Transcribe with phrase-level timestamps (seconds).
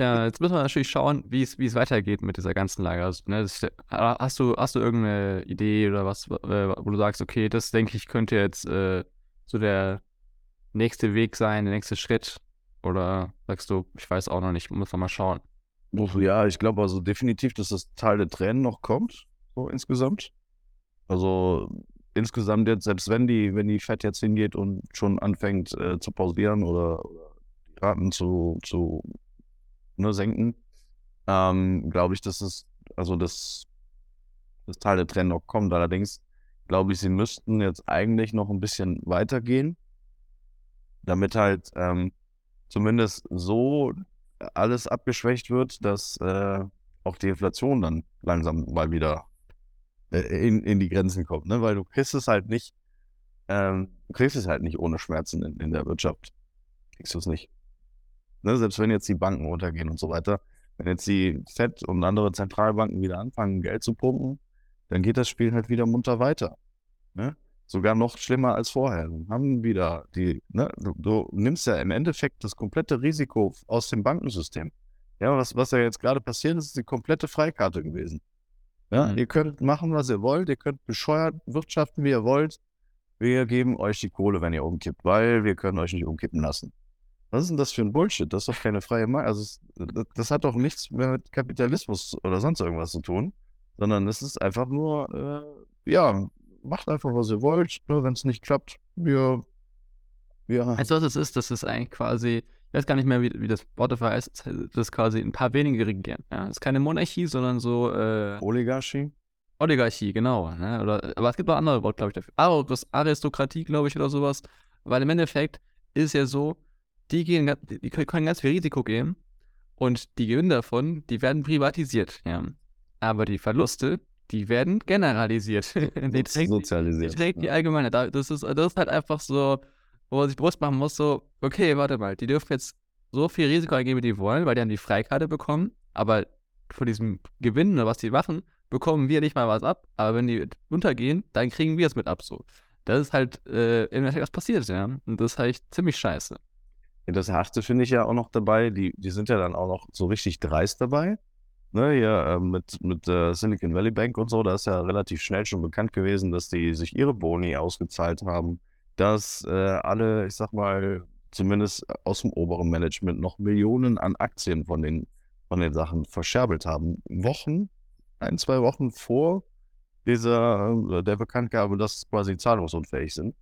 [0.00, 3.04] Ja, jetzt müssen wir natürlich schauen, wie es, wie es weitergeht mit dieser ganzen Lage.
[3.04, 7.20] Also, ne, das, hast, du, hast du irgendeine Idee oder was, äh, wo du sagst,
[7.20, 9.04] okay, das denke ich könnte jetzt äh,
[9.44, 10.00] so der
[10.72, 12.38] nächste Weg sein, der nächste Schritt?
[12.82, 15.40] Oder sagst du, ich weiß auch noch nicht, muss man mal schauen?
[15.92, 20.32] Ja, ich glaube also definitiv, dass das Teil der Tränen noch kommt, so insgesamt.
[21.08, 21.68] Also
[22.14, 26.10] insgesamt jetzt, selbst wenn die, wenn die Fett jetzt hingeht und schon anfängt äh, zu
[26.10, 27.34] pausieren oder, oder
[27.68, 29.02] die Raten zu, zu
[30.00, 30.54] ne, senken,
[31.26, 32.66] ähm, glaube ich, dass es,
[32.96, 33.66] also das,
[34.66, 35.72] das Teil der Trend noch kommt.
[35.72, 36.20] Allerdings
[36.68, 39.76] glaube ich, sie müssten jetzt eigentlich noch ein bisschen weitergehen,
[41.02, 42.12] damit halt ähm,
[42.68, 43.92] zumindest so
[44.54, 46.64] alles abgeschwächt wird, dass äh,
[47.04, 49.26] auch die Inflation dann langsam mal wieder
[50.10, 51.60] äh, in, in die Grenzen kommt, ne?
[51.60, 52.74] Weil du kriegst es halt nicht,
[53.48, 56.32] ähm, kriegst es halt nicht ohne Schmerzen in, in der Wirtschaft.
[56.96, 57.50] Kriegst du es nicht.
[58.42, 58.56] Ne?
[58.56, 60.40] Selbst wenn jetzt die Banken runtergehen und so weiter,
[60.76, 64.38] wenn jetzt die FED und andere Zentralbanken wieder anfangen, Geld zu pumpen,
[64.88, 66.56] dann geht das Spiel halt wieder munter weiter.
[67.14, 67.36] Ne?
[67.66, 69.02] Sogar noch schlimmer als vorher.
[69.02, 70.70] Dann haben wieder die, ne?
[70.78, 74.72] du, du nimmst ja im Endeffekt das komplette Risiko aus dem Bankensystem.
[75.20, 78.20] Ja, was, was ja jetzt gerade passiert ist, ist die komplette Freikarte gewesen.
[78.90, 79.18] Ja, mhm.
[79.18, 82.58] ihr könnt machen, was ihr wollt, ihr könnt bescheuert wirtschaften, wie ihr wollt.
[83.18, 86.72] Wir geben euch die Kohle, wenn ihr umkippt, weil wir können euch nicht umkippen lassen.
[87.30, 88.30] Was ist denn das für ein Bullshit?
[88.32, 89.28] Das ist doch keine freie Markt.
[89.28, 93.32] Also, das, das, hat doch nichts mehr mit Kapitalismus oder sonst irgendwas zu tun,
[93.78, 95.44] sondern es ist einfach nur,
[95.86, 96.28] äh, ja,
[96.62, 97.78] macht einfach, was ihr wollt.
[97.88, 98.02] Ne?
[98.02, 99.44] Wenn es nicht klappt, wir,
[100.48, 100.66] wir.
[100.66, 103.48] Also, was es ist, das ist eigentlich quasi, ich weiß gar nicht mehr, wie, wie
[103.48, 106.24] das Spotify heißt, das ist quasi ein paar wenige regieren.
[106.32, 106.40] Ja?
[106.40, 107.92] Das ist keine Monarchie, sondern so.
[107.92, 109.12] Äh, Oligarchie?
[109.60, 110.50] Oligarchie, genau.
[110.52, 110.80] Ne?
[110.82, 112.86] Oder, aber es gibt auch andere Worte, glaube ich, dafür.
[112.92, 114.42] Aristokratie, glaube ich, oder sowas.
[114.84, 115.60] Weil im Endeffekt
[115.92, 116.56] ist es ja so,
[117.10, 119.16] die, gehen, die können ganz viel Risiko gehen
[119.76, 122.20] und die Gewinne davon, die werden privatisiert.
[122.26, 122.44] Ja.
[123.00, 125.74] Aber die Verluste, die werden generalisiert.
[125.74, 127.12] die trägt, Sozialisiert.
[127.12, 127.90] Die trägt die allgemeine.
[127.90, 129.58] Das ist, das ist halt einfach so,
[130.10, 132.76] wo man sich bewusst machen muss, so, okay, warte mal, die dürfen jetzt
[133.12, 136.26] so viel Risiko eingeben, wie die wollen, weil die dann die Freikarte bekommen, aber
[136.70, 140.26] von diesem Gewinn oder was die machen, bekommen wir nicht mal was ab, aber wenn
[140.26, 142.44] die untergehen, dann kriegen wir es mit ab, so.
[142.84, 144.84] Das ist halt äh, im Endeffekt was passiert, ja.
[144.84, 146.36] Und das ist halt ziemlich scheiße.
[147.12, 149.86] Das Harte finde ich ja auch noch dabei, die, die sind ja dann auch noch
[149.92, 151.18] so richtig dreist dabei.
[151.72, 155.22] Ne, hier äh, mit, mit äh, Silicon Valley Bank und so, da ist ja relativ
[155.22, 158.58] schnell schon bekannt gewesen, dass die sich ihre Boni ausgezahlt haben,
[158.96, 164.64] dass äh, alle, ich sag mal, zumindest aus dem oberen Management noch Millionen an Aktien
[164.64, 165.06] von den,
[165.48, 167.02] von den Sachen verscherbelt haben.
[167.08, 167.68] Wochen,
[168.18, 169.44] ein, zwei Wochen vor
[170.06, 173.36] dieser, äh, der Bekanntgabe, dass quasi zahlungsunfähig sind.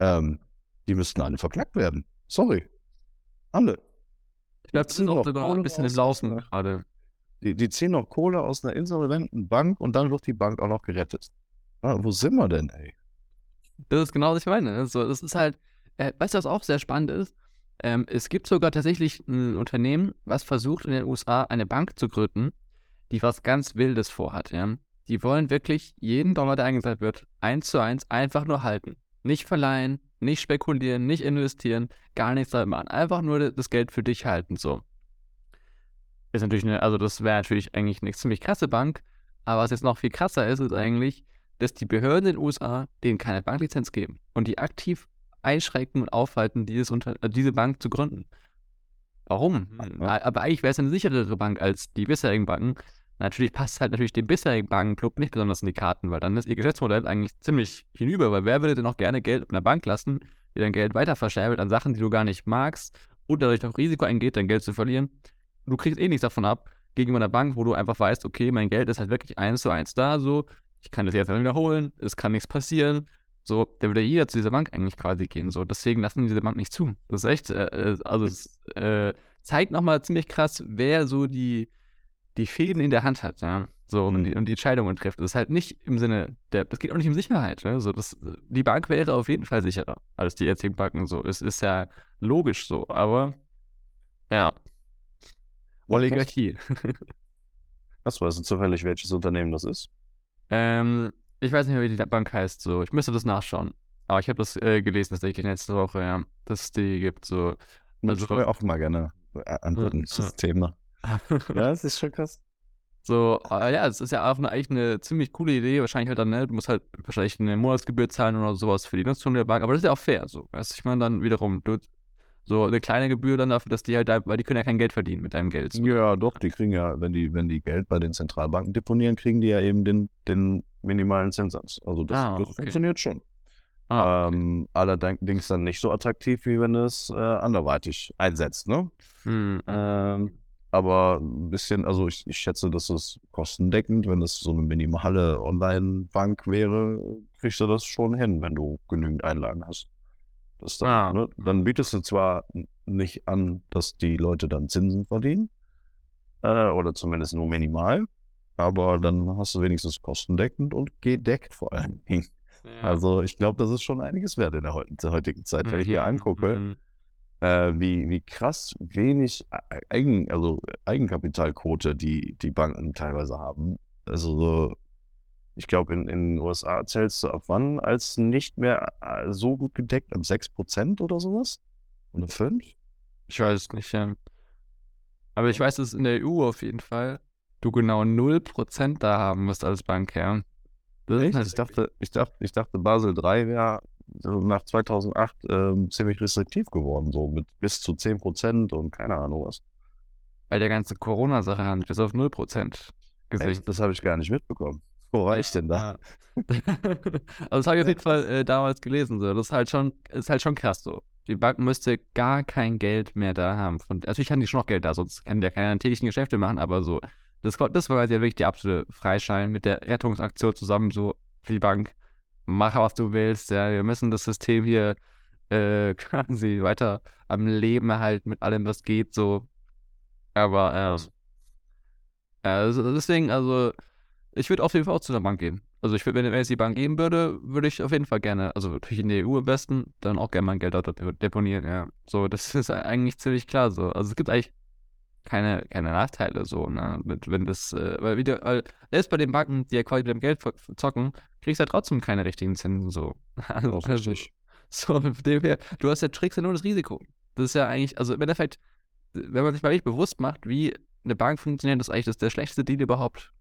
[0.00, 0.40] Ähm,
[0.88, 2.04] die müssten alle verklagt werden.
[2.28, 2.64] Sorry.
[3.56, 3.78] Alle.
[4.64, 6.84] Ich glaube, das sind auch sogar ein bisschen im Laufen gerade.
[7.42, 10.68] Die, die ziehen noch Kohle aus einer insolventen Bank und dann wird die Bank auch
[10.68, 11.28] noch gerettet.
[11.80, 12.94] Ah, wo sind wir denn, ey?
[13.88, 14.74] Das ist genau, was ich meine.
[14.74, 15.58] Also, das ist halt,
[15.96, 17.34] äh, weißt du, was auch sehr spannend ist?
[17.82, 22.08] Ähm, es gibt sogar tatsächlich ein Unternehmen, was versucht in den USA eine Bank zu
[22.08, 22.52] gründen,
[23.12, 24.50] die was ganz Wildes vorhat.
[24.50, 24.76] Ja?
[25.08, 28.96] Die wollen wirklich jeden Dollar, der eingesetzt wird, eins zu eins einfach nur halten.
[29.22, 32.88] Nicht verleihen, nicht spekulieren, nicht investieren, gar nichts damit machen.
[32.88, 34.82] Einfach nur das Geld für dich halten, so.
[36.32, 39.02] Ist natürlich eine, also das wäre natürlich eigentlich eine ziemlich krasse Bank,
[39.44, 41.24] aber was jetzt noch viel krasser ist, ist eigentlich,
[41.58, 45.08] dass die Behörden in den USA denen keine Banklizenz geben und die aktiv
[45.42, 48.26] einschränken und aufhalten, dieses unter, äh, diese Bank zu gründen.
[49.26, 49.68] Warum?
[50.00, 50.22] Ja.
[50.22, 52.74] Aber eigentlich wäre es eine sicherere Bank als die bisherigen Banken,
[53.18, 56.46] Natürlich passt halt natürlich dem bisherigen Bankenclub nicht besonders in die Karten, weil dann ist
[56.46, 59.86] ihr Geschäftsmodell eigentlich ziemlich hinüber, weil wer würde denn noch gerne Geld auf einer Bank
[59.86, 60.20] lassen,
[60.54, 63.78] die dein Geld weiter verscherbelt an Sachen, die du gar nicht magst und dadurch auch
[63.78, 65.10] Risiko eingeht, dein Geld zu verlieren.
[65.66, 68.68] Du kriegst eh nichts davon ab, gegenüber einer Bank, wo du einfach weißt, okay, mein
[68.68, 70.46] Geld ist halt wirklich eins zu eins da, so,
[70.80, 73.08] ich kann das jetzt wiederholen, es kann nichts passieren.
[73.42, 75.52] So, der würde jeder zu dieser Bank eigentlich quasi gehen.
[75.52, 76.94] So, deswegen lassen die diese Bank nicht zu.
[77.08, 81.68] Das ist echt, äh, äh also es äh, zeigt nochmal ziemlich krass, wer so die,
[82.36, 85.18] die Fäden in der Hand hat, ja, so und die, und die Entscheidungen trifft.
[85.18, 87.80] Das ist halt nicht im Sinne der, das geht auch nicht um Sicherheit, ne?
[87.80, 88.16] So, das,
[88.48, 91.06] die Bank wäre auf jeden Fall sicherer als die jetzigen Banken.
[91.06, 91.86] So, es ist ja
[92.20, 93.34] logisch so, aber
[94.30, 94.52] ja.
[95.88, 96.56] Oligarchie.
[98.04, 99.88] Was weißt du zufällig, welches Unternehmen das ist?
[100.50, 102.60] Ähm, ich weiß nicht mehr, wie die Bank heißt.
[102.62, 103.72] So, ich müsste das nachschauen.
[104.08, 107.24] Aber ich habe das äh, gelesen, dass ich letzte Woche, ja, dass die gibt.
[107.24, 107.56] So.
[108.06, 109.12] Also, ich auch mal gerne
[109.44, 110.76] antworten zu das Thema.
[111.06, 111.20] Ja,
[111.54, 112.40] das ist schon krass.
[113.02, 115.80] So, äh, ja, es ist ja auch eine, eigentlich eine ziemlich coole Idee.
[115.80, 119.04] Wahrscheinlich halt dann, ne, du musst halt wahrscheinlich eine Monatsgebühr zahlen oder sowas für die
[119.04, 120.48] Nutzung der Bank, aber das ist ja auch fair, so.
[120.50, 121.78] Weißt ich meine dann wiederum, du
[122.46, 124.78] so eine kleine Gebühr dann dafür, dass die halt, da, weil die können ja kein
[124.78, 125.72] Geld verdienen mit deinem Geld.
[125.72, 125.84] So.
[125.84, 129.40] Ja, doch, die kriegen ja, wenn die, wenn die Geld bei den Zentralbanken deponieren, kriegen
[129.40, 131.80] die ja eben den, den minimalen Zinssatz.
[131.84, 132.54] Also das, Ah, das okay.
[132.54, 133.20] funktioniert schon.
[133.88, 134.36] Ah, okay.
[134.36, 138.90] Ähm, allerdings dann nicht so attraktiv, wie wenn du es äh, anderweitig einsetzt, ne?
[139.24, 140.32] Hm, Ähm,
[140.76, 145.40] aber ein bisschen, also ich, ich schätze, dass es kostendeckend, wenn es so eine minimale
[145.42, 147.00] Online-Bank wäre,
[147.38, 149.88] kriegst du das schon hin, wenn du genügend Einlagen hast.
[150.58, 151.12] Das dann, Ah.
[151.12, 151.28] ne?
[151.36, 152.44] Dann bietest du zwar
[152.86, 155.50] nicht an, dass die Leute dann Zinsen verdienen,
[156.42, 158.04] äh, oder zumindest nur minimal,
[158.56, 162.00] aber dann hast du wenigstens kostendeckend und gedeckt vor allem.
[162.08, 162.22] ja.
[162.82, 165.80] Also ich glaube, das ist schon einiges wert in der heut- der heutigen Zeit, wenn
[165.80, 166.76] ich mir Mhm, angucke, mhm.
[167.40, 169.46] Äh, wie, wie krass wenig
[169.88, 173.78] Eigen, also Eigenkapitalquote die, die Banken teilweise haben.
[174.06, 174.76] Also so,
[175.54, 179.56] ich glaube, in, in den USA zählst du ab wann als nicht mehr äh, so
[179.56, 180.14] gut gedeckt?
[180.14, 181.60] Ab 6% oder sowas?
[182.12, 182.64] Oder 5?
[183.28, 184.14] Ich weiß es nicht, ja.
[185.34, 187.20] Aber ich weiß, dass in der EU auf jeden Fall
[187.60, 190.42] du genau 0% da haben musst als Bank, ja.
[191.06, 195.36] Das ist halt Ich dachte, ich dachte, ich dachte, Basel III wäre so nach 2008
[195.48, 199.62] ähm, ziemlich restriktiv geworden, so mit bis zu 10% und keine Ahnung was.
[200.48, 202.90] bei der ganzen Corona-Sache haben wir bis auf 0%
[203.30, 203.52] gesenkt.
[203.58, 203.68] Echt?
[203.68, 204.80] Das habe ich gar nicht mitbekommen.
[205.12, 205.96] Wo war ich denn da?
[207.50, 209.20] Also das habe ich auf jeden Fall äh, damals gelesen.
[209.20, 209.32] So.
[209.34, 211.02] Das ist halt schon, ist halt schon krass so.
[211.26, 213.80] Die Banken müsste gar kein Geld mehr da haben.
[213.80, 216.38] Von, natürlich haben die schon noch Geld da, sonst können die ja keine täglichen Geschäfte
[216.38, 217.00] machen, aber so.
[217.42, 221.52] Das, war- das war ja wirklich die absolute Freischein mit der Rettungsaktion zusammen, so für
[221.54, 221.94] die Bank.
[222.46, 223.50] Mach, was du willst.
[223.50, 224.96] Ja, wir müssen das System hier
[225.50, 229.48] äh, quasi weiter am Leben erhalten mit allem, was geht, so.
[230.34, 231.12] Aber, ähm,
[232.42, 233.72] also deswegen, also,
[234.34, 235.62] ich würde auf jeden Fall auch zu der Bank gehen.
[235.82, 238.54] Also ich würde, wenn es die Bank geben würde, würde ich auf jeden Fall gerne,
[238.56, 241.64] also natürlich in der EU am besten, dann auch gerne mein Geld dort depo- deponieren,
[241.66, 241.88] ja.
[242.08, 243.90] So, das ist eigentlich ziemlich klar so.
[243.92, 244.52] Also es gibt eigentlich
[245.24, 249.32] keine, keine Nachteile so, ne, mit, wenn das, äh, weil wieder, weil selbst bei den
[249.32, 250.40] Banken, die ja quasi mit dem Geld
[250.76, 251.12] zocken,
[251.46, 253.14] kriegst du ja trotzdem keine richtigen Zinsen so.
[253.46, 254.32] Also, richtig.
[254.68, 257.00] so, dem her, du hast ja, trägst ja nur das Risiko.
[257.36, 258.58] Das ist ja eigentlich, also im Endeffekt,
[259.12, 262.18] wenn man sich mal wirklich bewusst macht, wie eine Bank funktioniert, das ist eigentlich das,
[262.18, 263.32] der schlechteste Deal überhaupt.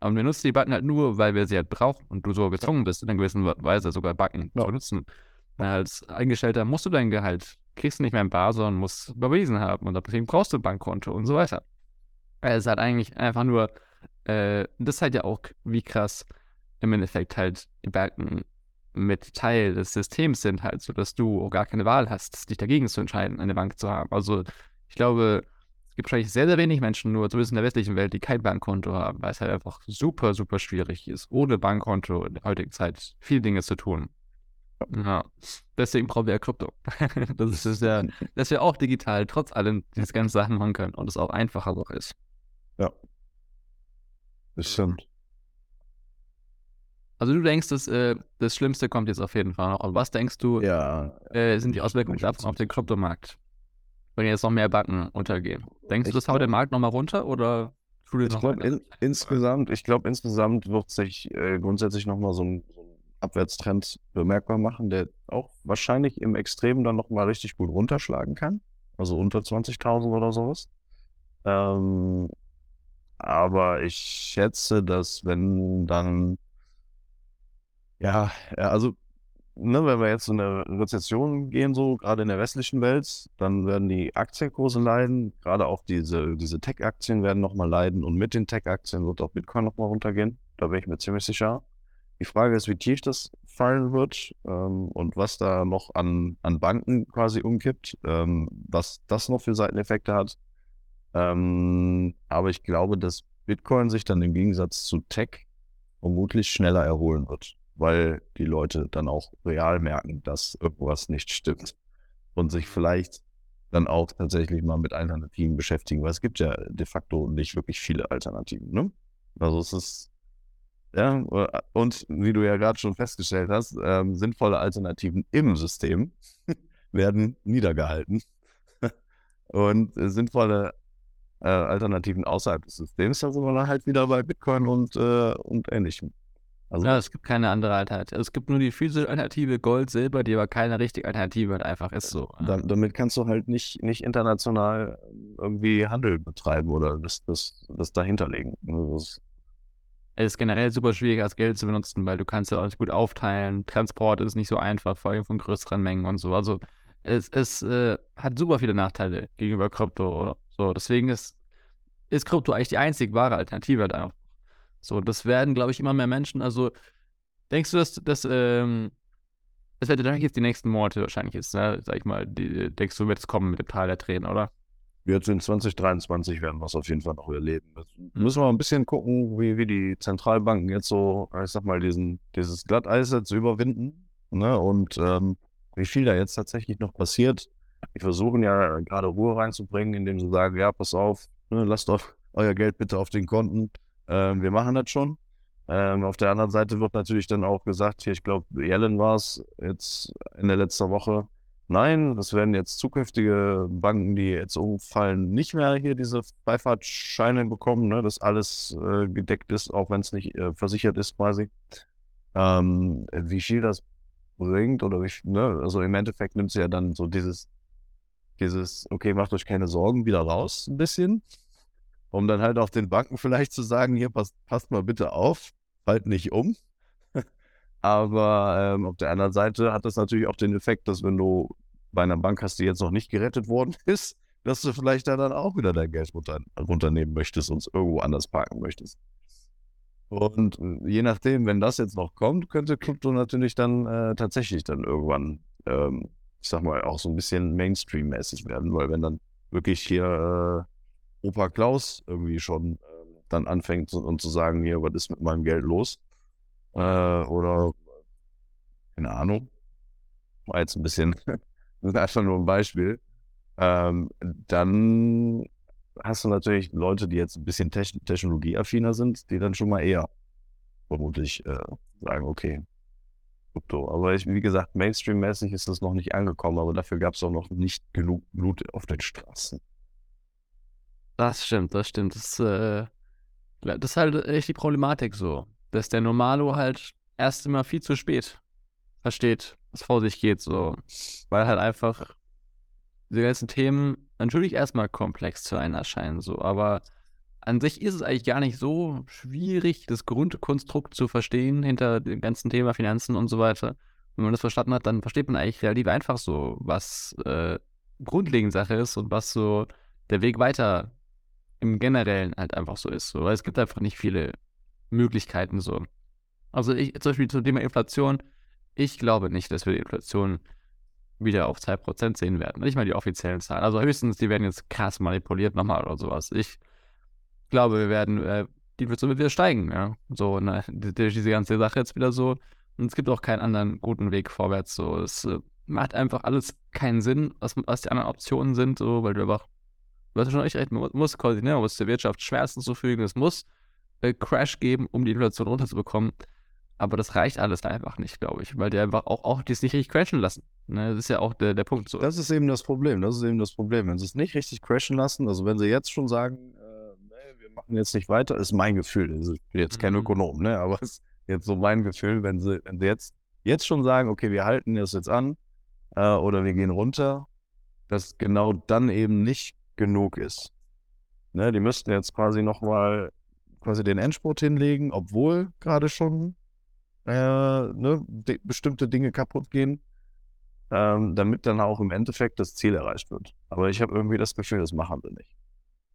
[0.00, 2.50] Aber wir nutzen die Banken halt nur, weil wir sie halt brauchen und du so
[2.50, 4.64] gezwungen bist, in einer gewissen Weise sogar Banken Ja.
[4.64, 5.06] zu nutzen.
[5.56, 9.60] Als Eingestellter musst du dein Gehalt, kriegst du nicht mehr in Bar, sondern musst überwiesen
[9.60, 11.62] haben und deswegen brauchst du ein Bankkonto und so weiter.
[12.40, 13.70] Es ist halt eigentlich einfach nur,
[14.24, 16.26] äh, das ist halt ja auch, wie krass
[16.80, 18.42] im Endeffekt halt die Banken
[18.92, 22.88] mit Teil des Systems sind, halt, so dass du gar keine Wahl hast, dich dagegen
[22.88, 24.10] zu entscheiden, eine Bank zu haben.
[24.10, 24.42] Also
[24.88, 25.44] ich glaube,
[25.90, 28.42] es gibt wahrscheinlich sehr, sehr wenig Menschen, nur zumindest in der westlichen Welt, die kein
[28.42, 32.70] Bankkonto haben, weil es halt einfach super, super schwierig ist, ohne Bankkonto in der heutigen
[32.70, 34.08] Zeit viele Dinge zu tun.
[34.94, 35.24] Ja,
[35.78, 36.72] deswegen brauchen wir ja Krypto.
[37.36, 38.02] das ist ja,
[38.34, 41.74] dass wir auch digital trotz allem diese ganzen Sachen machen können und es auch einfacher
[41.74, 42.14] noch ist.
[42.78, 42.92] Ja.
[44.54, 45.06] Das stimmt.
[47.18, 49.80] Also du denkst, dass, äh, das Schlimmste kommt jetzt auf jeden Fall noch.
[49.80, 51.16] Und was denkst du, Ja.
[51.30, 53.38] äh, sind die Auswirkungen davon auf den Kryptomarkt?
[54.16, 55.64] Wenn jetzt noch mehr Banken untergehen.
[55.90, 57.72] Denkst du, das haut glaub- Markt nochmal runter oder
[58.10, 62.42] tut Ich noch glaube, in, insgesamt, ich glaube, insgesamt wird sich äh, grundsätzlich nochmal so
[62.44, 62.86] ein, so ein
[63.20, 68.60] Abwärtstrend bemerkbar machen, der auch wahrscheinlich im Extrem dann nochmal richtig gut runterschlagen kann.
[68.98, 70.68] Also unter 20.000 oder sowas.
[71.44, 72.28] Ähm,
[73.18, 76.38] aber ich schätze, dass wenn dann,
[77.98, 78.94] ja, ja, also,
[79.54, 83.66] ne, wenn wir jetzt in eine Rezession gehen, so gerade in der westlichen Welt, dann
[83.66, 88.46] werden die Aktienkurse leiden, gerade auch diese, diese Tech-Aktien werden nochmal leiden und mit den
[88.46, 90.38] Tech-Aktien wird auch Bitcoin nochmal runtergehen.
[90.56, 91.62] Da bin ich mir ziemlich sicher.
[92.20, 96.60] Die Frage ist, wie tief das fallen wird ähm, und was da noch an, an
[96.60, 100.38] Banken quasi umkippt, ähm, was das noch für Seiteneffekte hat.
[101.14, 105.46] Ähm, aber ich glaube, dass Bitcoin sich dann im Gegensatz zu Tech
[106.00, 111.76] vermutlich schneller erholen wird, weil die Leute dann auch real merken, dass irgendwas nicht stimmt
[112.34, 113.22] und sich vielleicht
[113.70, 117.80] dann auch tatsächlich mal mit Alternativen beschäftigen, weil es gibt ja de facto nicht wirklich
[117.80, 118.70] viele Alternativen.
[118.70, 118.90] Ne?
[119.38, 120.10] Also es ist
[120.94, 126.12] ja, äh, und wie du ja gerade schon festgestellt hast, ähm, sinnvolle Alternativen im System
[126.92, 128.22] werden niedergehalten.
[129.48, 130.74] und äh, sinnvolle
[131.40, 135.34] äh, Alternativen außerhalb des Systems, da sind wir dann halt wieder bei Bitcoin und, äh,
[135.34, 136.12] und ähnlichem.
[136.68, 138.20] Also, Ja, es gibt keine andere Alternative.
[138.20, 141.62] Es gibt nur die physische Alternative Gold, Silber, die aber keine richtige Alternative hat.
[141.64, 142.28] Einfach ist so.
[142.40, 144.98] da, damit kannst du halt nicht, nicht international
[145.38, 148.54] irgendwie Handel betreiben oder das, das, das dahinterlegen.
[148.68, 149.20] Also das,
[150.16, 152.78] Es ist generell super schwierig, als Geld zu benutzen, weil du kannst ja auch nicht
[152.78, 153.66] gut aufteilen.
[153.66, 156.34] Transport ist nicht so einfach, vor allem von größeren Mengen und so.
[156.34, 156.58] Also
[157.02, 160.22] es, es äh, hat super viele Nachteile gegenüber Krypto.
[160.22, 161.36] Oder so, deswegen ist,
[162.10, 164.12] ist Krypto eigentlich die einzig wahre Alternative da.
[164.86, 166.42] So, das werden, glaube ich, immer mehr Menschen.
[166.42, 166.70] Also,
[167.50, 168.90] denkst du, dass, dass ähm,
[169.80, 171.80] das wird dann jetzt die nächsten Monate wahrscheinlich ist, ne?
[171.84, 174.50] Sag ich mal, die, denkst du, wird es kommen mit dem Tal der Tränen, oder?
[175.04, 177.66] Jetzt in 2023 werden wir es auf jeden Fall noch erleben.
[177.76, 181.78] Jetzt müssen wir ein bisschen gucken, wie, wie die Zentralbanken jetzt so, ich sag mal,
[181.78, 184.08] diesen, dieses Glatteis jetzt überwinden.
[184.30, 184.58] Ne?
[184.58, 185.36] Und ähm,
[185.76, 187.48] wie viel da jetzt tatsächlich noch passiert.
[187.94, 192.02] Die versuchen ja gerade Ruhe reinzubringen, indem sie sagen, ja, pass auf, ne, lasst doch
[192.32, 193.70] euer Geld bitte auf den Konten.
[194.08, 195.18] Ähm, wir machen das schon.
[195.68, 199.16] Ähm, auf der anderen Seite wird natürlich dann auch gesagt, hier, ich glaube, Yellen war
[199.16, 201.26] es jetzt in der letzten Woche,
[201.68, 207.88] nein, das werden jetzt zukünftige Banken, die jetzt umfallen, nicht mehr hier diese Freifahrtscheine bekommen,
[207.88, 211.50] ne, dass alles äh, gedeckt ist, auch wenn es nicht äh, versichert ist quasi.
[212.34, 213.82] Ähm, wie viel das
[214.38, 217.48] bringt oder wie, ne, also im Endeffekt nimmt sie ja dann so dieses,
[218.38, 221.22] dieses, okay, macht euch keine Sorgen, wieder raus ein bisschen,
[222.10, 225.52] um dann halt auch den Banken vielleicht zu sagen, hier passt, passt mal bitte auf,
[225.86, 226.56] halt nicht um.
[227.82, 231.48] Aber ähm, auf der anderen Seite hat das natürlich auch den Effekt, dass wenn du
[231.92, 235.16] bei einer Bank hast, die jetzt noch nicht gerettet worden ist, dass du vielleicht da
[235.16, 238.98] dann auch wieder dein Geld runter, runternehmen möchtest und es irgendwo anders parken möchtest.
[240.08, 244.62] Und äh, je nachdem, wenn das jetzt noch kommt, könnte Krypto natürlich dann äh, tatsächlich
[244.64, 246.10] dann irgendwann, ähm,
[246.42, 249.20] ich sag mal, auch so ein bisschen Mainstream-mäßig werden, weil wenn dann
[249.50, 250.75] wirklich hier äh,
[251.26, 252.78] Opa Klaus irgendwie schon äh,
[253.28, 255.98] dann anfängt und, und, zu sagen, hier, was ist mit meinem Geld los?
[256.74, 257.72] Äh, oder
[258.94, 259.48] keine Ahnung,
[260.46, 261.16] war jetzt ein bisschen,
[261.82, 263.00] einfach nur ein Beispiel,
[263.58, 265.44] ähm, dann
[266.04, 270.08] hast du natürlich Leute, die jetzt ein bisschen technologieaffiner sind, die dann schon mal eher
[270.88, 271.58] vermutlich äh,
[272.00, 272.62] sagen, okay,
[273.52, 273.90] Krypto.
[273.90, 277.30] Aber ich, wie gesagt, Mainstream-mäßig ist das noch nicht angekommen, aber dafür gab es auch
[277.30, 279.60] noch nicht genug Blut auf den Straßen.
[281.16, 282.14] Das stimmt, das stimmt.
[282.14, 282.86] Das, äh,
[283.62, 287.96] das ist halt echt die Problematik so, dass der Normalo halt erst immer viel zu
[287.96, 288.40] spät
[289.02, 290.76] versteht, was vor sich geht, so.
[291.30, 292.14] Weil halt einfach
[293.08, 296.82] diese ganzen Themen natürlich erstmal komplex zu einem erscheinen, so, aber
[297.40, 302.20] an sich ist es eigentlich gar nicht so schwierig, das Grundkonstrukt zu verstehen hinter dem
[302.20, 303.76] ganzen Thema Finanzen und so weiter.
[304.16, 307.60] Wenn man das verstanden hat, dann versteht man eigentlich relativ einfach so, was äh,
[308.02, 309.66] grundlegend Sache ist und was so
[310.10, 310.90] der Weg weiter
[311.60, 313.08] im Generellen halt einfach so ist.
[313.08, 313.24] So.
[313.24, 314.32] Weil es gibt einfach nicht viele
[314.90, 315.84] Möglichkeiten so.
[316.52, 318.22] Also ich, zum Beispiel zum Thema Inflation,
[318.74, 320.38] ich glaube nicht, dass wir die Inflation
[321.18, 322.62] wieder auf 2% sehen werden.
[322.62, 323.64] Nicht mal die offiziellen Zahlen.
[323.64, 326.30] Also höchstens, die werden jetzt krass manipuliert nochmal oder sowas.
[326.32, 326.58] Ich
[327.48, 328.46] glaube, wir werden, äh,
[328.78, 329.96] die Inflation wird wieder steigen, ja.
[330.10, 332.36] So, ne, durch diese ganze Sache jetzt wieder so.
[332.76, 334.74] Und es gibt auch keinen anderen guten Weg vorwärts.
[334.74, 339.02] So, es äh, macht einfach alles keinen Sinn, was, was die anderen Optionen sind, so,
[339.02, 339.46] weil du einfach,
[340.16, 343.14] du hast schon echt recht, man muss ne, man muss der Wirtschaft Schmerzen zufügen, es
[343.14, 343.44] muss
[344.00, 346.12] äh, Crash geben, um die Inflation runterzubekommen.
[346.78, 349.72] Aber das reicht alles einfach nicht, glaube ich, weil die einfach auch, auch das nicht
[349.72, 350.42] richtig crashen lassen.
[350.66, 350.90] Ne?
[350.90, 351.88] Das ist ja auch der, der Punkt.
[351.88, 351.98] So.
[351.98, 353.00] Das ist eben das Problem.
[353.00, 353.86] Das ist eben das Problem.
[353.86, 357.40] Wenn sie es nicht richtig crashen lassen, also wenn sie jetzt schon sagen, äh, nee,
[357.40, 359.10] wir machen jetzt nicht weiter, ist mein Gefühl.
[359.14, 360.00] Also ich bin jetzt kein mhm.
[360.00, 360.58] Ökonom, ne?
[360.58, 364.10] aber es ist jetzt so mein Gefühl, wenn sie, wenn sie jetzt, jetzt schon sagen,
[364.10, 365.38] okay, wir halten das jetzt an
[365.94, 367.26] äh, oder wir gehen runter,
[367.88, 370.52] dass genau dann eben nicht genug ist.
[371.32, 371.52] Ne?
[371.52, 373.12] Die müssten jetzt quasi nochmal
[373.60, 376.36] quasi den Endspurt hinlegen, obwohl gerade schon
[377.06, 378.04] äh, ne,
[378.42, 379.80] bestimmte Dinge kaputt gehen,
[380.70, 383.34] ähm, damit dann auch im Endeffekt das Ziel erreicht wird.
[383.48, 385.36] Aber ich habe irgendwie das Gefühl, das machen sie nicht.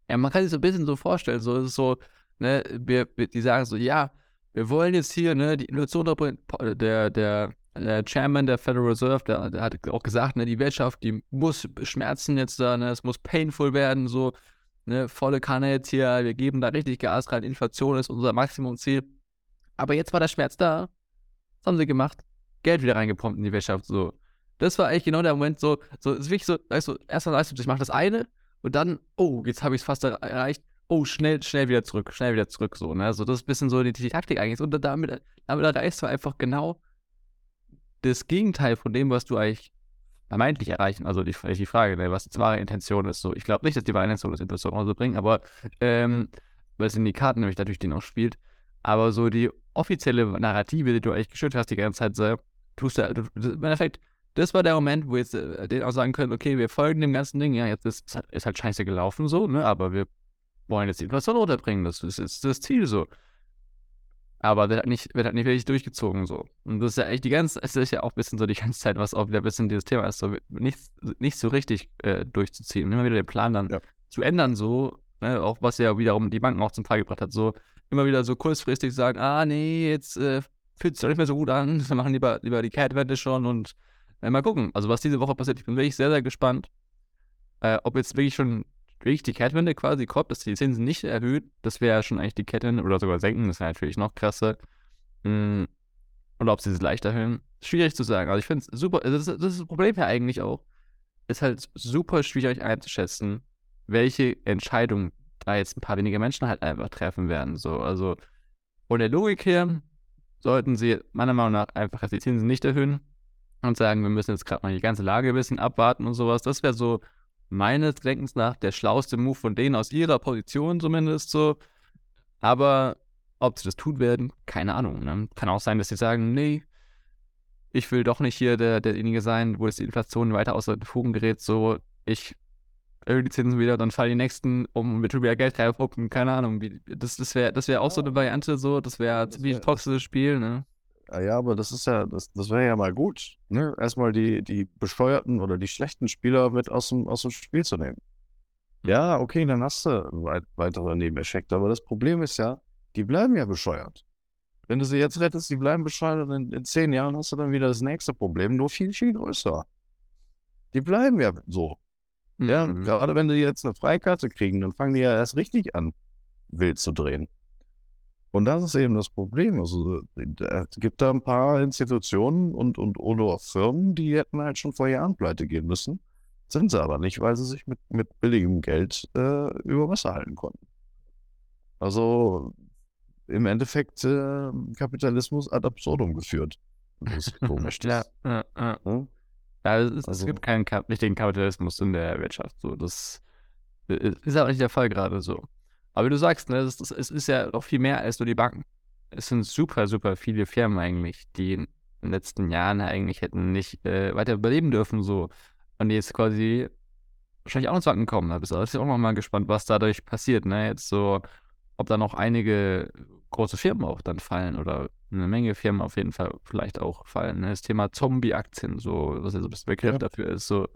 [0.09, 1.97] Ja, man kann sich so ein bisschen so vorstellen, so ist es so,
[2.39, 4.11] ne, wir, wir, die sagen so, ja,
[4.53, 6.05] wir wollen jetzt hier, ne, die Inflation
[6.75, 11.01] der, der, der Chairman der Federal Reserve, der, der, hat auch gesagt, ne, die Wirtschaft,
[11.03, 14.33] die muss Schmerzen jetzt da, ne, es muss painful werden, so,
[14.85, 19.03] ne, volle Kanne jetzt hier, wir geben da richtig Gas rein, Inflation ist unser Maximumziel.
[19.77, 20.89] Aber jetzt war der Schmerz da
[21.61, 22.23] was haben sie gemacht?
[22.63, 23.85] Geld wieder reingepumpt in die Wirtschaft.
[23.85, 24.13] So.
[24.57, 27.51] Das war eigentlich genau der Moment, so, so ist wirklich so, weißt du, erstmal weißt
[27.51, 28.27] du, ich mache das eine
[28.61, 30.63] und dann, oh, jetzt habe ich es fast erreicht.
[30.87, 33.13] Oh, schnell, schnell wieder zurück, schnell wieder zurück, so, ne?
[33.13, 34.59] So, das ist ein bisschen so die, die Taktik eigentlich.
[34.59, 36.81] Und damit, damit erreichst du einfach genau
[38.01, 39.71] das Gegenteil von dem, was du eigentlich
[40.27, 41.05] vermeintlich erreichen.
[41.05, 43.21] Also die, die Frage, ne, was die wahre Intention ist.
[43.21, 45.41] So, ich glaube nicht, dass die wahre Intention ist, Inflation so bringen, aber
[45.81, 46.29] ähm,
[46.77, 48.37] weil es in die Karten nämlich natürlich den auch spielt.
[48.81, 52.37] Aber so die offizielle Narrative, die du eigentlich geschüttet hast die ganze Zeit, so,
[52.75, 53.99] tust du, du, im Endeffekt,
[54.35, 57.13] das war der Moment, wo jetzt äh, den auch sagen können, okay, wir folgen dem
[57.13, 60.07] ganzen Ding, ja, jetzt ist, ist halt scheiße gelaufen so, ne, aber wir
[60.67, 63.07] wollen jetzt die Inflation runterbringen, das ist, ist das Ziel so.
[64.43, 66.45] Aber wird halt nicht, wird halt nicht wirklich durchgezogen so.
[66.63, 68.55] Und das ist ja echt die ganze, es ist ja auch ein bisschen so die
[68.55, 70.79] ganze Zeit, was auch wieder ein bisschen dieses Thema ist, so nicht,
[71.19, 72.91] nicht so richtig äh, durchzuziehen.
[72.91, 73.79] Immer wieder den Plan dann ja.
[74.09, 75.41] zu ändern, so, ne?
[75.41, 77.53] auch was ja wiederum die Banken auch zum Fall gebracht hat, so
[77.91, 80.41] immer wieder so kurzfristig sagen, ah nee, jetzt äh,
[80.75, 83.45] fühlt sich doch nicht mehr so gut an, wir machen lieber, lieber die Cat-Wende schon
[83.45, 83.73] und
[84.21, 84.71] äh, mal gucken.
[84.73, 86.67] Also was diese Woche passiert, ich bin wirklich sehr, sehr gespannt,
[87.59, 88.65] äh, ob jetzt wirklich schon
[89.05, 92.35] wirklich die Kettwende quasi kommt, dass die Zinsen nicht erhöht, das wäre ja schon eigentlich
[92.35, 94.57] die Kettwende oder sogar senken, das wäre natürlich noch krasser.
[95.23, 95.67] Oder
[96.39, 97.41] ob sie es leicht erhöhen.
[97.61, 98.29] Schwierig zu sagen.
[98.29, 100.63] Also ich finde es super, das ist, das ist das Problem ja eigentlich auch.
[101.27, 103.41] Ist halt super schwierig einzuschätzen,
[103.87, 107.57] welche Entscheidung da jetzt ein paar wenige Menschen halt einfach treffen werden.
[107.57, 108.15] So, also
[108.87, 109.81] von der Logik her
[110.39, 112.99] sollten sie meiner Meinung nach einfach die Zinsen nicht erhöhen
[113.61, 116.41] und sagen, wir müssen jetzt gerade mal die ganze Lage ein bisschen abwarten und sowas.
[116.41, 117.01] Das wäre so
[117.51, 121.57] meines Denkens nach der schlauste Move von denen aus ihrer Position zumindest so.
[122.39, 122.97] Aber
[123.39, 125.03] ob sie das tun werden, keine Ahnung.
[125.03, 125.27] Ne?
[125.35, 126.63] Kann auch sein, dass sie sagen, nee,
[127.73, 130.85] ich will doch nicht hier der, derjenige sein, wo es die Inflation weiter außer den
[130.85, 131.41] Fugen gerät.
[131.41, 132.35] So, ich
[133.05, 136.09] erhöhe die Zinsen wieder, dann fallen die nächsten um mit wieder Geld reinpuppen.
[136.09, 136.61] Keine Ahnung.
[136.61, 138.81] Wie, das das wäre das wär auch so eine Variante, so.
[138.81, 140.65] Das wäre ein ziemlich toxisches Spiel, ne?
[141.11, 143.75] Ah ja, aber das ist ja, das, das wäre ja mal gut, ne?
[143.77, 147.75] Erstmal die, die bescheuerten oder die schlechten Spieler mit aus dem, aus dem Spiel zu
[147.75, 147.97] nehmen.
[148.85, 149.89] Ja, okay, dann hast du
[150.23, 152.61] weit, weitere Nebeneffekte, aber das Problem ist ja,
[152.95, 154.05] die bleiben ja bescheuert.
[154.69, 157.35] Wenn du sie jetzt rettest, die bleiben bescheuert und in, in zehn Jahren hast du
[157.35, 159.65] dann wieder das nächste Problem, nur viel, viel größer.
[160.73, 161.77] Die bleiben ja so.
[162.37, 162.85] Ja, mhm.
[162.85, 165.93] gerade wenn die jetzt eine Freikarte kriegen, dann fangen die ja erst richtig an,
[166.47, 167.27] wild zu drehen.
[168.31, 169.59] Und das ist eben das Problem.
[169.59, 174.71] Also es gibt da ein paar Institutionen und, und oder Firmen, die hätten halt schon
[174.71, 175.99] vor Jahren pleite gehen müssen.
[176.47, 180.35] Sind sie aber nicht, weil sie sich mit, mit billigem Geld äh, über Wasser halten
[180.35, 180.65] konnten.
[181.79, 182.53] Also
[183.27, 186.55] im Endeffekt äh, Kapitalismus ad absurdum geführt.
[187.01, 187.79] Das ist komisch.
[187.83, 188.77] ja, ja, ja.
[188.85, 189.07] ja?
[189.65, 192.55] ja es, also, es, gibt keinen richtigen Kapitalismus in der Wirtschaft.
[192.61, 193.21] So, das
[193.89, 195.43] äh, ist aber nicht der Fall gerade so.
[195.93, 198.35] Aber wie du sagst, ne, es, es ist ja noch viel mehr als nur die
[198.35, 198.63] Banken.
[199.09, 201.67] Es sind super, super viele Firmen eigentlich, die in
[202.01, 205.29] den letzten Jahren eigentlich hätten nicht äh, weiter überleben dürfen, so.
[205.77, 206.69] Und die jetzt quasi
[207.43, 208.29] wahrscheinlich auch ins Wanken kommen.
[208.29, 210.67] Da bist du auch noch mal gespannt, was dadurch passiert, ne?
[210.67, 211.21] Jetzt so,
[211.77, 212.91] ob da noch einige
[213.31, 217.41] große Firmen auch dann fallen oder eine Menge Firmen auf jeden Fall vielleicht auch fallen.
[217.41, 217.49] Ne?
[217.49, 219.97] Das Thema Zombie-Aktien, so, was ja so ein bisschen Begriff ja.
[219.97, 220.67] dafür ist, so.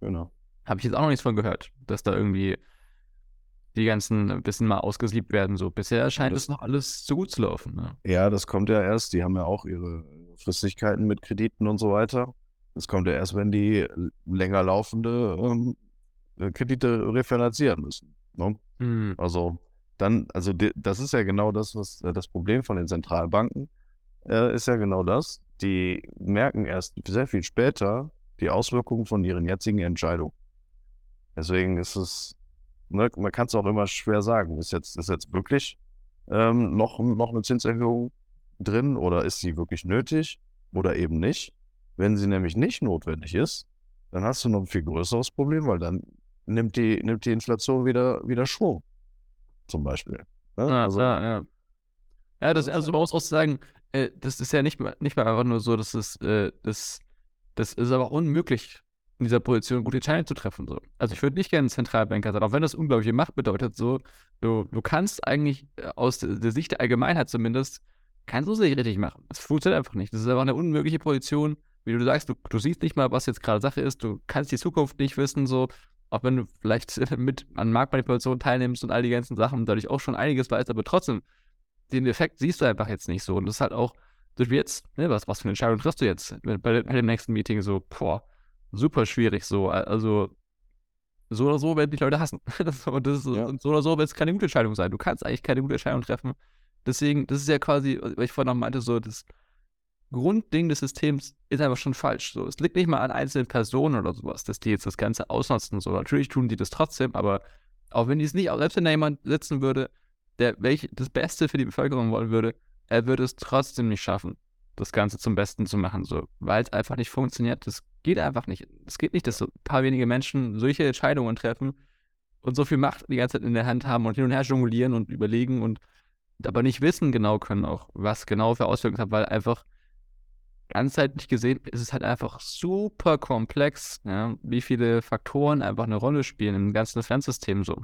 [0.00, 0.30] Genau.
[0.64, 2.58] Habe ich jetzt auch noch nichts von gehört, dass da irgendwie
[3.76, 5.56] die ganzen ein bisschen mal ausgesiebt werden.
[5.56, 7.74] So bisher scheint es noch alles zu gut zu laufen.
[7.74, 7.96] Ne?
[8.04, 9.12] Ja, das kommt ja erst.
[9.12, 10.04] Die haben ja auch ihre
[10.36, 12.34] Fristigkeiten mit Krediten und so weiter.
[12.74, 13.86] Das kommt ja erst, wenn die
[14.24, 15.76] länger laufende ähm,
[16.38, 18.14] äh, Kredite refinanzieren müssen.
[18.34, 18.56] Ne?
[18.78, 19.14] Hm.
[19.18, 19.58] Also
[19.96, 23.68] dann, also die, das ist ja genau das, was äh, das Problem von den Zentralbanken
[24.26, 25.40] äh, ist ja genau das.
[25.60, 30.32] Die merken erst sehr viel später die Auswirkungen von ihren jetzigen Entscheidungen.
[31.36, 32.36] Deswegen ist es
[32.88, 34.58] ne, man kann es auch immer schwer sagen.
[34.58, 35.78] Ist jetzt, ist jetzt wirklich
[36.30, 38.12] ähm, noch, noch eine Zinserhöhung
[38.58, 40.38] drin oder ist sie wirklich nötig
[40.72, 41.52] oder eben nicht?
[41.96, 43.66] Wenn sie nämlich nicht notwendig ist,
[44.10, 46.02] dann hast du noch ein viel größeres Problem, weil dann
[46.46, 48.82] nimmt die, nimmt die Inflation wieder, wieder Schwung.
[49.66, 50.24] Zum Beispiel.
[50.56, 50.68] Ne?
[50.68, 51.42] Ja, also, ja, ja.
[52.40, 53.58] Ja, das, also man muss auch sagen,
[53.92, 57.00] äh, das ist ja nicht mal, nicht mal einfach nur so, dass es, äh, das,
[57.54, 58.80] das ist aber unmöglich
[59.18, 60.66] in dieser Position gute Entscheidungen zu treffen.
[60.68, 60.80] So.
[60.98, 63.76] Also ich würde nicht gerne Zentralbanker sein, auch wenn das unglaubliche Macht bedeutet.
[63.76, 63.98] So,
[64.40, 67.82] du, du kannst eigentlich äh, aus der Sicht der Allgemeinheit zumindest,
[68.26, 69.24] kannst du es nicht richtig machen.
[69.28, 70.12] Das funktioniert einfach nicht.
[70.12, 71.56] Das ist einfach eine unmögliche Position.
[71.84, 74.52] Wie du sagst, du, du siehst nicht mal, was jetzt gerade Sache ist, du kannst
[74.52, 75.68] die Zukunft nicht wissen, so,
[76.10, 79.88] auch wenn du vielleicht mit an Marktmanipulation teilnimmst und all die ganzen Sachen und dadurch
[79.88, 81.22] auch schon einiges weißt, aber trotzdem,
[81.90, 83.36] den Effekt siehst du einfach jetzt nicht so.
[83.36, 83.94] Und das ist halt auch,
[84.36, 87.32] durch jetzt, ne, was, was für eine Entscheidung triffst du jetzt bei, bei dem nächsten
[87.32, 88.22] Meeting so, boah,
[88.72, 89.68] super schwierig so.
[89.68, 90.30] Also
[91.30, 92.40] so oder so werden die Leute hassen.
[92.58, 93.52] Das, und das ist, ja.
[93.60, 94.90] so oder so wird es keine gute Entscheidung sein.
[94.90, 96.32] Du kannst eigentlich keine gute Entscheidung treffen.
[96.86, 99.24] Deswegen, das ist ja quasi, was ich vorhin noch meinte, so das
[100.10, 102.32] Grundding des Systems ist einfach schon falsch.
[102.32, 105.28] So, es liegt nicht mal an einzelnen Personen oder sowas, dass die jetzt das Ganze
[105.28, 105.80] ausnutzen.
[105.80, 107.42] So, natürlich tun die das trotzdem, aber
[107.90, 109.90] auch wenn die es nicht, selbst wenn da jemand sitzen würde,
[110.38, 112.54] der welch, das Beste für die Bevölkerung wollen würde,
[112.86, 114.36] er würde es trotzdem nicht schaffen,
[114.76, 117.66] das Ganze zum Besten zu machen, so, weil es einfach nicht funktioniert.
[117.66, 118.66] Das geht einfach nicht.
[118.86, 121.74] Es geht nicht, dass so ein paar wenige Menschen solche Entscheidungen treffen
[122.40, 124.40] und so viel Macht die ganze Zeit in der Hand haben und hin und her
[124.40, 125.78] jonglieren und überlegen und
[126.46, 129.66] aber nicht wissen genau können auch, was genau für Auswirkungen hat, weil einfach
[130.68, 136.24] ganzheitlich gesehen ist es halt einfach super komplex, ja, wie viele Faktoren einfach eine Rolle
[136.24, 137.82] spielen im ganzen Finanzsystem so.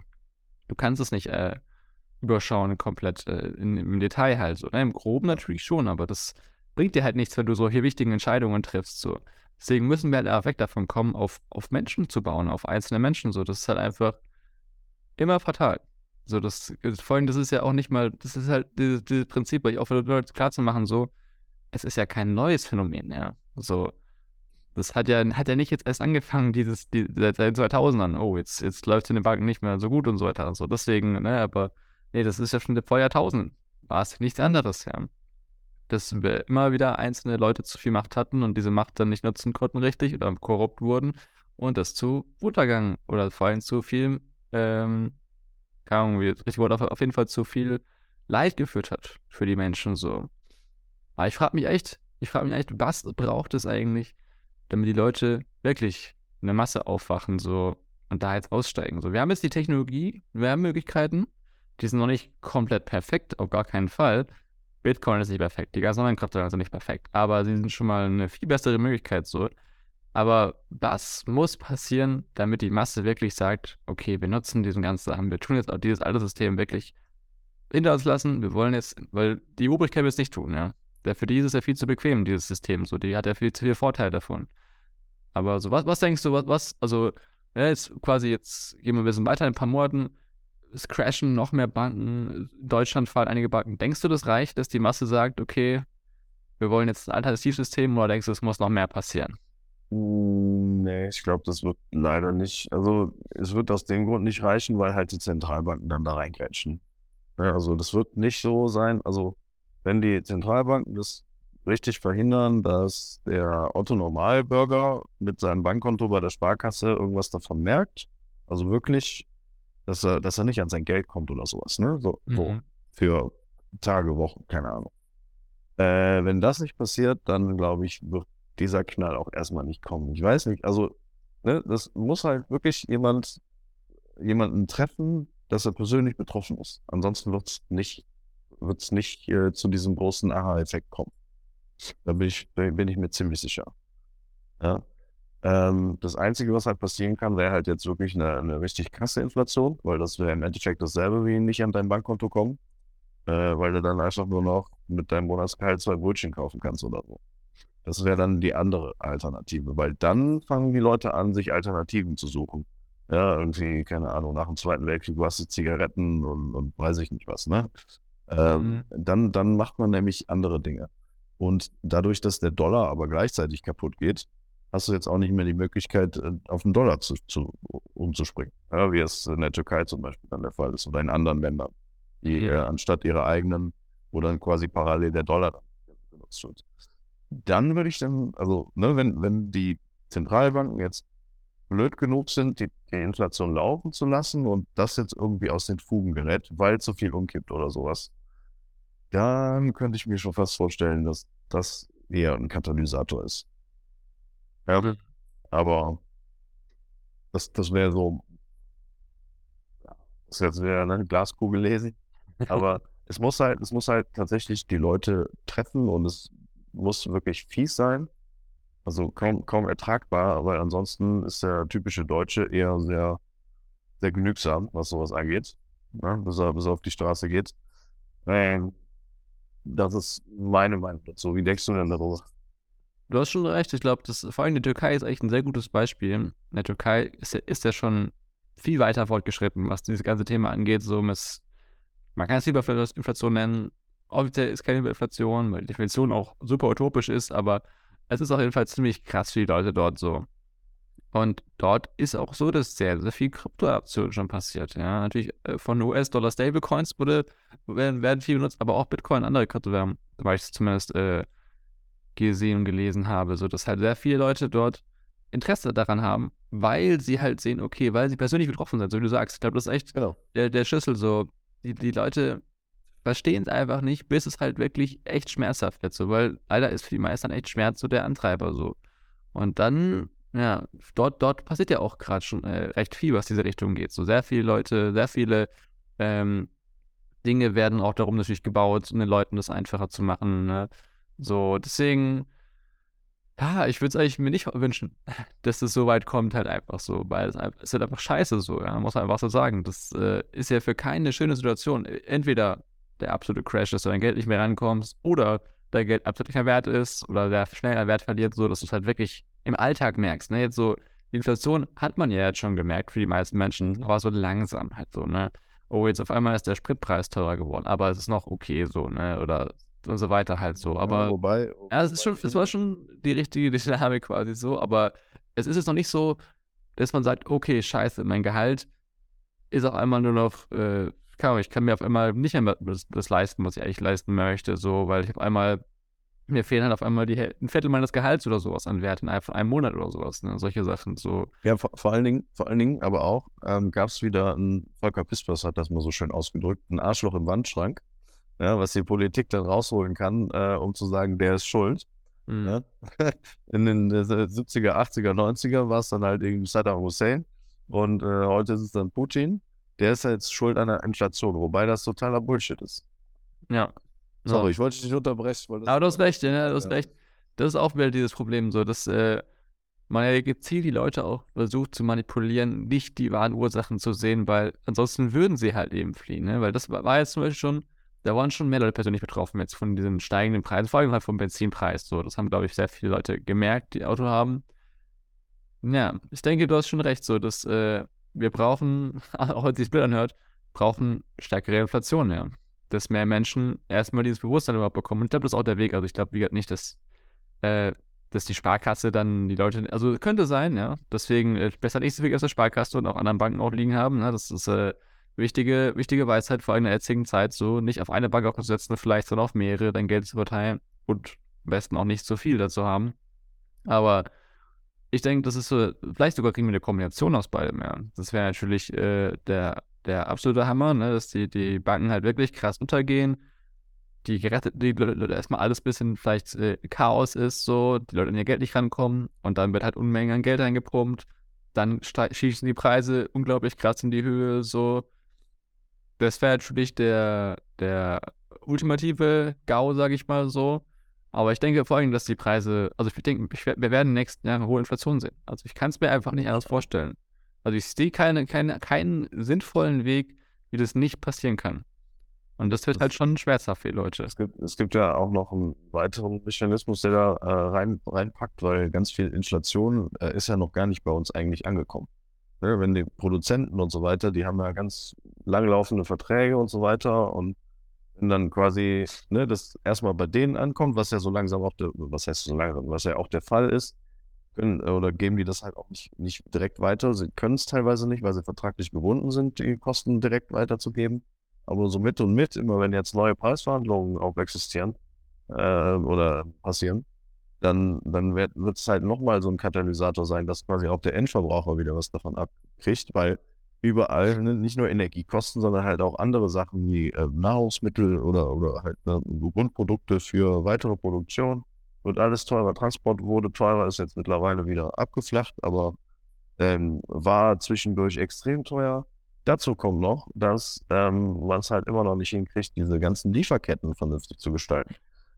[0.68, 1.56] Du kannst es nicht äh,
[2.22, 4.68] überschauen komplett äh, in, im Detail halt so.
[4.68, 4.80] Ne?
[4.80, 6.32] Im Groben natürlich schon, aber das
[6.74, 9.02] bringt dir halt nichts, wenn du solche wichtigen Entscheidungen triffst.
[9.02, 9.20] So.
[9.64, 13.32] Deswegen müssen wir halt weg davon kommen, auf, auf Menschen zu bauen, auf einzelne Menschen.
[13.32, 14.12] So, das ist halt einfach
[15.16, 15.80] immer fatal.
[16.26, 19.24] So, das, vor allem, das ist ja auch nicht mal, das ist halt dieses, dieses
[19.24, 21.08] Prinzip, ich auch für Leute klar zu machen, so,
[21.70, 23.36] es ist ja kein neues Phänomen, ja.
[23.56, 23.90] So,
[24.74, 28.18] das hat ja, hat ja nicht jetzt erst angefangen, dieses, die, seit den 2000ern.
[28.18, 30.46] Oh, jetzt, jetzt läuft es in den Banken nicht mehr so gut und so weiter.
[30.46, 30.66] Und so.
[30.66, 31.72] Deswegen, ne, aber
[32.12, 33.56] nee, das ist ja schon vor Jahrtausenden.
[33.80, 35.06] War es nichts anderes, ja.
[35.88, 39.24] Dass wir immer wieder einzelne Leute zu viel Macht hatten und diese Macht dann nicht
[39.24, 41.12] nutzen konnten richtig oder korrupt wurden
[41.56, 44.20] und das zu Untergang oder vor allem zu viel,
[44.52, 45.12] ähm,
[45.84, 47.80] keine Ahnung, wie richtig Wort, auf, auf jeden Fall zu viel
[48.26, 50.28] Leid geführt hat für die Menschen so.
[51.16, 54.14] Aber ich frage mich echt, ich frage mich echt, was braucht es eigentlich,
[54.68, 57.76] damit die Leute wirklich eine Masse aufwachen so
[58.08, 59.00] und da jetzt aussteigen.
[59.00, 61.26] So, wir haben jetzt die Technologie, wir haben Möglichkeiten,
[61.80, 64.26] die sind noch nicht komplett perfekt, auf gar keinen Fall.
[64.84, 67.88] Bitcoin ist nicht perfekt, die ganzen anderen Kryptowährungen sind nicht perfekt, aber sie sind schon
[67.88, 69.48] mal eine viel bessere Möglichkeit so.
[70.12, 75.30] Aber was muss passieren, damit die Masse wirklich sagt, okay, wir nutzen diesen ganzen Sachen,
[75.32, 76.94] wir tun jetzt auch dieses alte System wirklich
[77.72, 80.74] hinter uns lassen, wir wollen jetzt, weil die Obrigkeit wird es nicht tun, ja.
[81.14, 82.86] Für die ist es ja viel zu bequem, dieses System.
[82.86, 84.48] So, die hat ja viel zu viel Vorteil davon.
[85.34, 87.12] Aber so, was, was denkst du, was, was also,
[87.54, 90.10] ja, jetzt quasi, jetzt gehen wir ein bisschen weiter in ein paar Monaten,
[90.74, 93.78] es crashen noch mehr Banken, Deutschland fallen einige Banken.
[93.78, 95.82] Denkst du, das reicht, dass die Masse sagt, okay,
[96.58, 99.36] wir wollen jetzt ein Alternativsystem oder denkst du, es muss noch mehr passieren?
[99.90, 102.72] Hm, nee, ich glaube, das wird leider nicht.
[102.72, 106.80] Also, es wird aus dem Grund nicht reichen, weil halt die Zentralbanken dann da reingrätschen.
[107.38, 109.00] Ja, also, das wird nicht so sein.
[109.04, 109.36] Also,
[109.82, 111.24] wenn die Zentralbanken das
[111.66, 118.06] richtig verhindern, dass der Otto-Normalbürger mit seinem Bankkonto bei der Sparkasse irgendwas davon merkt,
[118.46, 119.26] also wirklich,
[119.86, 121.98] dass er, dass er nicht an sein Geld kommt oder sowas, ne?
[122.00, 122.36] So, mhm.
[122.36, 122.58] so
[122.92, 123.32] für
[123.80, 124.92] Tage, Wochen, keine Ahnung.
[125.76, 128.26] Äh, wenn das nicht passiert, dann glaube ich, wird
[128.58, 130.12] dieser Knall auch erstmal nicht kommen.
[130.12, 130.96] Ich weiß nicht, also,
[131.42, 133.40] ne, das muss halt wirklich jemand,
[134.20, 136.82] jemanden treffen, dass er persönlich betroffen ist.
[136.86, 138.06] Ansonsten wird es nicht
[138.60, 141.12] wird es nicht äh, zu diesem großen Aha-Effekt kommen.
[142.04, 143.64] Da bin ich, bin ich mir ziemlich sicher.
[144.62, 144.82] Ja.
[145.44, 149.20] Ähm, das Einzige, was halt passieren kann, wäre halt jetzt wirklich eine, eine richtig krasse
[149.20, 152.58] Inflation, weil das wäre im Endeffekt dasselbe wie nicht an dein Bankkonto kommen,
[153.26, 157.02] äh, weil du dann einfach nur noch mit deinem Monatsgehalt zwei Brötchen kaufen kannst oder
[157.06, 157.20] so.
[157.84, 162.26] Das wäre dann die andere Alternative, weil dann fangen die Leute an, sich Alternativen zu
[162.26, 162.64] suchen.
[163.10, 167.12] Ja, irgendwie, keine Ahnung, nach dem Zweiten Weltkrieg was du Zigaretten und, und weiß ich
[167.12, 167.70] nicht was, ne?
[168.28, 168.84] Ähm, mhm.
[168.88, 170.88] dann, dann macht man nämlich andere Dinge.
[171.36, 174.26] Und dadurch, dass der Dollar aber gleichzeitig kaputt geht,
[174.74, 177.54] hast du jetzt auch nicht mehr die Möglichkeit, äh, auf den Dollar zu, zu,
[177.94, 178.52] umzuspringen.
[178.72, 181.40] Ja, wie es in der Türkei zum Beispiel dann der Fall ist oder in anderen
[181.40, 181.72] Ländern,
[182.22, 182.54] die ja.
[182.54, 183.72] äh, anstatt ihrer eigenen,
[184.10, 185.62] wo dann quasi parallel der Dollar
[186.10, 186.64] benutzt wird.
[187.30, 189.78] Dann würde ich dann, also, ne, wenn, wenn die
[190.10, 191.04] Zentralbanken jetzt
[191.68, 195.78] blöd genug sind, die, die, Inflation laufen zu lassen und das jetzt irgendwie aus den
[195.78, 198.10] Fugen gerät, weil zu viel umkippt oder sowas,
[199.10, 203.46] dann könnte ich mir schon fast vorstellen, dass das eher ein Katalysator ist.
[204.66, 204.94] Ja,
[205.50, 205.98] aber
[207.32, 208.24] das, das wäre so,
[210.28, 211.96] das jetzt wäre eine Glaskugel lesen,
[212.48, 216.30] aber es muss halt, es muss halt tatsächlich die Leute treffen und es
[216.72, 218.08] muss wirklich fies sein
[218.84, 223.18] also kaum, kaum ertragbar, weil ansonsten ist der typische Deutsche eher sehr,
[224.00, 225.56] sehr genügsam, was sowas angeht,
[225.92, 226.20] ne?
[226.24, 227.54] bis, er, bis er auf die Straße geht.
[228.26, 228.74] Ähm,
[229.64, 231.34] das ist meine Meinung dazu.
[231.34, 232.20] Wie denkst du denn darüber?
[233.08, 233.72] Du hast schon recht.
[233.72, 236.12] Ich glaube, vor allem die Türkei ist echt ein sehr gutes Beispiel.
[236.12, 238.12] In der Türkei ist ja, ist ja schon
[238.56, 240.82] viel weiter fortgeschritten, was dieses ganze Thema angeht.
[240.82, 241.18] So mit,
[242.14, 243.72] man kann es lieber Inflation nennen.
[244.08, 247.62] Offiziell ist keine Inflation, weil die Inflation auch super utopisch ist, aber
[248.08, 250.26] es ist auf jeden Fall ziemlich krass für die Leute dort so.
[251.10, 254.74] Und dort ist auch so, dass sehr, sehr viel Kryptoadaption schon passiert.
[254.74, 257.24] Ja, natürlich äh, von US-Dollar Stablecoins wurde,
[257.66, 261.24] werden, werden viel benutzt, aber auch Bitcoin und andere Kryptowährungen, weil ich es zumindest äh,
[262.16, 264.82] gesehen und gelesen habe, so dass halt sehr viele Leute dort
[265.30, 269.02] Interesse daran haben, weil sie halt sehen, okay, weil sie persönlich betroffen sind, so wie
[269.02, 269.36] du sagst.
[269.36, 270.16] Ich glaube, das ist echt genau.
[270.34, 271.26] der, der Schlüssel so.
[271.64, 272.42] Die, die Leute
[273.02, 276.84] verstehen es einfach nicht, bis es halt wirklich echt schmerzhaft wird, so, weil leider ist
[276.84, 278.76] für die meisten echt Schmerz so der Antreiber so.
[279.32, 283.44] Und dann, ja, dort, dort passiert ja auch gerade schon äh, recht viel, was diese
[283.44, 283.92] Richtung geht.
[283.92, 285.48] So sehr viele Leute, sehr viele
[285.98, 286.48] ähm,
[287.26, 290.46] Dinge werden auch darum natürlich gebaut, um den Leuten das einfacher zu machen.
[290.46, 290.68] Ne?
[291.18, 292.26] So, deswegen,
[293.40, 294.94] Ja, ich würde es eigentlich mir nicht wünschen,
[295.42, 298.60] dass es so weit kommt, halt einfach so, weil es, ist halt einfach scheiße so,
[298.62, 299.64] ja, muss man einfach so sagen.
[299.64, 301.84] Das äh, ist ja für keine schöne Situation.
[301.84, 302.62] Entweder
[303.00, 305.40] der absolute Crash, dass du dein Geld nicht mehr rankommst, oder
[305.72, 308.72] dein Geld absolut mehr wert ist, oder der schneller Wert verliert, so dass du es
[308.72, 310.30] halt wirklich im Alltag merkst.
[310.30, 310.40] Ne?
[310.42, 310.76] Jetzt so,
[311.12, 314.76] die Inflation hat man ja jetzt schon gemerkt für die meisten Menschen, aber so langsam
[314.76, 315.32] halt so, ne?
[315.68, 318.88] Oh, jetzt auf einmal ist der Spritpreis teurer geworden, aber es ist noch okay so,
[318.88, 319.20] ne?
[319.20, 319.54] Oder
[319.88, 320.78] und so weiter halt so.
[320.78, 324.60] Aber ja, wobei, ja, es ist schon, es war schon die richtige Dynamik quasi so,
[324.60, 324.92] aber
[325.34, 326.16] es ist jetzt noch nicht so,
[326.76, 328.68] dass man sagt, okay, scheiße, mein Gehalt
[329.50, 332.86] ist auf einmal nur noch, äh, kann, ich kann mir auf einmal nicht mehr das,
[332.88, 335.64] das, leisten, was ich eigentlich leisten möchte, so, weil ich auf einmal,
[336.26, 339.08] mir fehlen halt auf einmal die, ein Viertel meines Gehalts oder sowas an Wert in
[339.08, 340.38] einem Monat oder sowas, ne?
[340.38, 341.28] solche Sachen, so.
[341.44, 344.66] Ja, vor, vor, allen Dingen, vor allen Dingen aber auch, ähm, gab es wieder ein,
[344.80, 347.80] Volker Pispers hat das mal so schön ausgedrückt, ein Arschloch im Wandschrank,
[348.38, 351.86] ja, was die Politik dann rausholen kann, äh, um zu sagen, der ist schuld.
[352.26, 352.46] Mhm.
[352.46, 352.60] Ja?
[353.52, 357.24] In den 70er, 80er, 90er war es dann halt irgendwie Saddam Hussein
[357.68, 359.40] und äh, heute ist es dann Putin.
[359.78, 362.84] Der ist jetzt schuld an der Inflation, wobei das totaler Bullshit ist.
[363.50, 363.72] Ja.
[364.24, 364.50] Sorry, ja.
[364.50, 365.66] ich wollte dich nicht unterbrechen.
[365.66, 366.90] Aber du hast recht, ja, du hast recht.
[367.36, 369.20] Das ist auch wieder dieses Problem, so dass äh,
[369.88, 374.26] man ja gezielt die Leute auch versucht zu manipulieren, nicht die wahren Ursachen zu sehen,
[374.28, 376.40] weil ansonsten würden sie halt eben fliehen, ne?
[376.40, 377.64] Weil das war jetzt zum Beispiel schon
[378.04, 381.02] da waren schon mehr Leute persönlich betroffen jetzt von diesen steigenden Preisen, vor allem halt
[381.02, 381.88] vom Benzinpreis.
[381.88, 384.44] So, das haben, glaube ich, sehr viele Leute gemerkt, die Auto haben.
[385.62, 389.58] Ja, ich denke, du hast schon recht, so, dass äh, wir brauchen, auch wenn es
[389.58, 390.14] sich blöd anhört,
[390.52, 392.28] brauchen stärkere Inflation, ja.
[392.68, 395.00] Dass mehr Menschen erstmal dieses Bewusstsein überhaupt bekommen.
[395.00, 395.72] Und ich glaube, das ist auch der Weg.
[395.72, 396.76] Also ich glaube, wie gesagt, nicht, dass,
[397.40, 397.72] äh,
[398.10, 400.76] dass die Sparkasse dann die Leute, also könnte sein, ja.
[400.92, 403.74] Deswegen äh, besser nicht so viel aus der Sparkasse und auch anderen Banken auch liegen
[403.74, 404.00] haben.
[404.00, 404.12] Ne?
[404.12, 404.74] Das ist äh,
[405.16, 408.76] wichtige, wichtige Weisheit vor allem in der jetzigen Zeit, so nicht auf eine Bank aufzusetzen,
[408.76, 412.38] vielleicht sondern auf mehrere, dein Geld zu verteilen und am besten auch nicht so viel
[412.38, 412.94] dazu haben.
[413.66, 414.04] Aber
[414.90, 417.78] ich denke, das ist so, vielleicht sogar kriegen wir eine Kombination aus beidem, ja.
[417.96, 422.32] Das wäre natürlich äh, der, der absolute Hammer, ne, dass die, die Banken halt wirklich
[422.32, 423.16] krass untergehen,
[424.06, 428.16] die gerettet, die Leute erstmal alles bisschen vielleicht äh, Chaos ist, so, die Leute an
[428.16, 431.06] ihr Geld nicht rankommen und dann wird halt Unmengen an Geld eingepumpt,
[431.54, 434.84] dann schießen die Preise unglaublich krass in die Höhe, so,
[435.98, 438.00] das wäre natürlich der, der
[438.40, 440.64] ultimative GAU, sage ich mal so.
[441.12, 443.94] Aber ich denke vor allem, dass die Preise, also ich denke, wir werden in den
[443.94, 445.14] nächsten Jahren hohe Inflation sehen.
[445.26, 446.94] Also ich kann es mir einfach nicht anders vorstellen.
[447.44, 450.16] Also ich sehe keine, keine, keinen sinnvollen Weg,
[450.50, 451.64] wie das nicht passieren kann.
[452.36, 454.02] Und das wird halt schon schmerzhaft für die Leute.
[454.02, 458.42] Es gibt, es gibt ja auch noch einen weiteren Mechanismus, der da äh, rein, reinpackt,
[458.42, 461.86] weil ganz viel Inflation äh, ist ja noch gar nicht bei uns eigentlich angekommen.
[462.44, 466.60] Ne, wenn die Produzenten und so weiter, die haben ja ganz langlaufende Verträge und so
[466.60, 467.36] weiter und
[467.96, 471.70] wenn dann quasi ne, das erstmal bei denen ankommt, was ja so langsam auch der,
[471.74, 473.76] was heißt so langsam, was ja auch der Fall ist,
[474.34, 476.92] können, oder geben die das halt auch nicht, nicht direkt weiter.
[476.92, 481.02] Sie können es teilweise nicht, weil sie vertraglich gebunden sind, die Kosten direkt weiterzugeben.
[481.46, 484.74] Aber so mit und mit, immer wenn jetzt neue Preisverhandlungen auch existieren
[485.28, 486.84] äh, oder passieren,
[487.40, 491.58] dann, dann wird es halt nochmal so ein Katalysator sein, dass quasi auch der Endverbraucher
[491.58, 493.18] wieder was davon abkriegt, weil
[493.64, 498.62] überall ne, nicht nur Energiekosten, sondern halt auch andere Sachen wie äh, Nahrungsmittel oder, oder
[498.62, 499.00] halt ne,
[499.32, 501.44] Grundprodukte für weitere Produktion
[501.82, 502.54] wird alles teurer.
[502.54, 505.74] Transport wurde teurer, ist jetzt mittlerweile wieder abgeflacht, aber
[506.38, 508.86] ähm, war zwischendurch extrem teuer.
[509.24, 513.74] Dazu kommt noch, dass ähm, man es halt immer noch nicht hinkriegt, diese ganzen Lieferketten
[513.74, 514.74] vernünftig zu gestalten.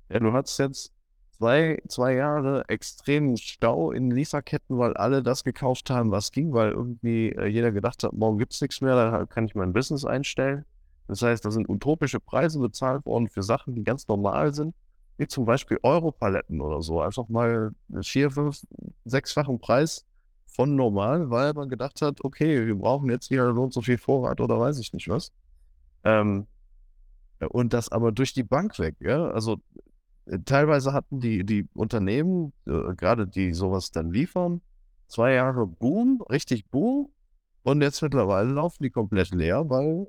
[0.09, 0.93] Ja, du hast jetzt
[1.39, 6.73] zwei, zwei Jahre extremen Stau in Lieferketten, weil alle das gekauft haben, was ging, weil
[6.73, 10.05] irgendwie äh, jeder gedacht hat, morgen gibt es nichts mehr, dann kann ich mein Business
[10.05, 10.65] einstellen.
[11.09, 14.75] Das heißt, da sind utopische Preise bezahlt worden für Sachen, die ganz normal sind,
[15.19, 17.01] wie zum Beispiel Europaletten oder so.
[17.01, 17.73] Einfach mal
[18.03, 18.63] vier, fünf,
[19.05, 20.05] sechsfachen Preis
[20.47, 23.99] von normal, weil man gedacht hat, okay, wir brauchen jetzt hier so und so viel
[23.99, 25.33] Vorrat oder weiß ich nicht was.
[26.03, 26.47] Ähm,
[27.51, 29.31] und das aber durch die Bank weg, ja.
[29.31, 29.59] Also
[30.45, 34.61] teilweise hatten die, die Unternehmen, äh, gerade die sowas dann liefern,
[35.09, 37.11] zwei Jahre Boom, richtig Boom.
[37.63, 40.07] Und jetzt mittlerweile laufen die komplett leer, weil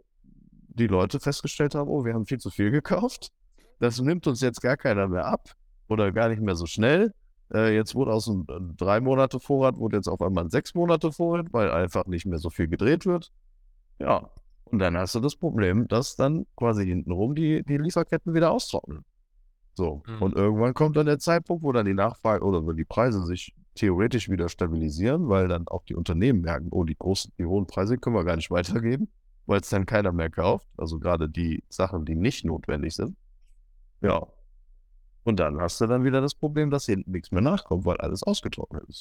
[0.68, 3.32] die Leute festgestellt haben, oh, wir haben viel zu viel gekauft.
[3.80, 5.52] Das nimmt uns jetzt gar keiner mehr ab
[5.88, 7.14] oder gar nicht mehr so schnell.
[7.54, 10.76] Äh, jetzt wurde aus einem äh, drei Monate Vorrat, wurde jetzt auf einmal ein sechs
[10.76, 13.32] Monate Vorrat, weil einfach nicht mehr so viel gedreht wird.
[14.00, 14.30] Ja,
[14.66, 19.06] und dann hast du das Problem, dass dann quasi hintenrum die, die Lieferketten wieder austrocknen.
[19.78, 20.02] So.
[20.08, 20.22] Mhm.
[20.24, 23.54] Und irgendwann kommt dann der Zeitpunkt, wo dann die Nachfrage oder wo die Preise sich
[23.76, 28.00] theoretisch wieder stabilisieren, weil dann auch die Unternehmen merken, oh, die großen, die hohen Preise
[28.00, 29.08] können wir gar nicht weitergeben,
[29.46, 30.68] weil es dann keiner mehr kauft.
[30.78, 33.16] Also gerade die Sachen, die nicht notwendig sind.
[34.02, 34.26] Ja.
[35.24, 38.24] Und dann hast du dann wieder das Problem, dass hinten nichts mehr nachkommt, weil alles
[38.24, 38.96] ausgetrocknet ist.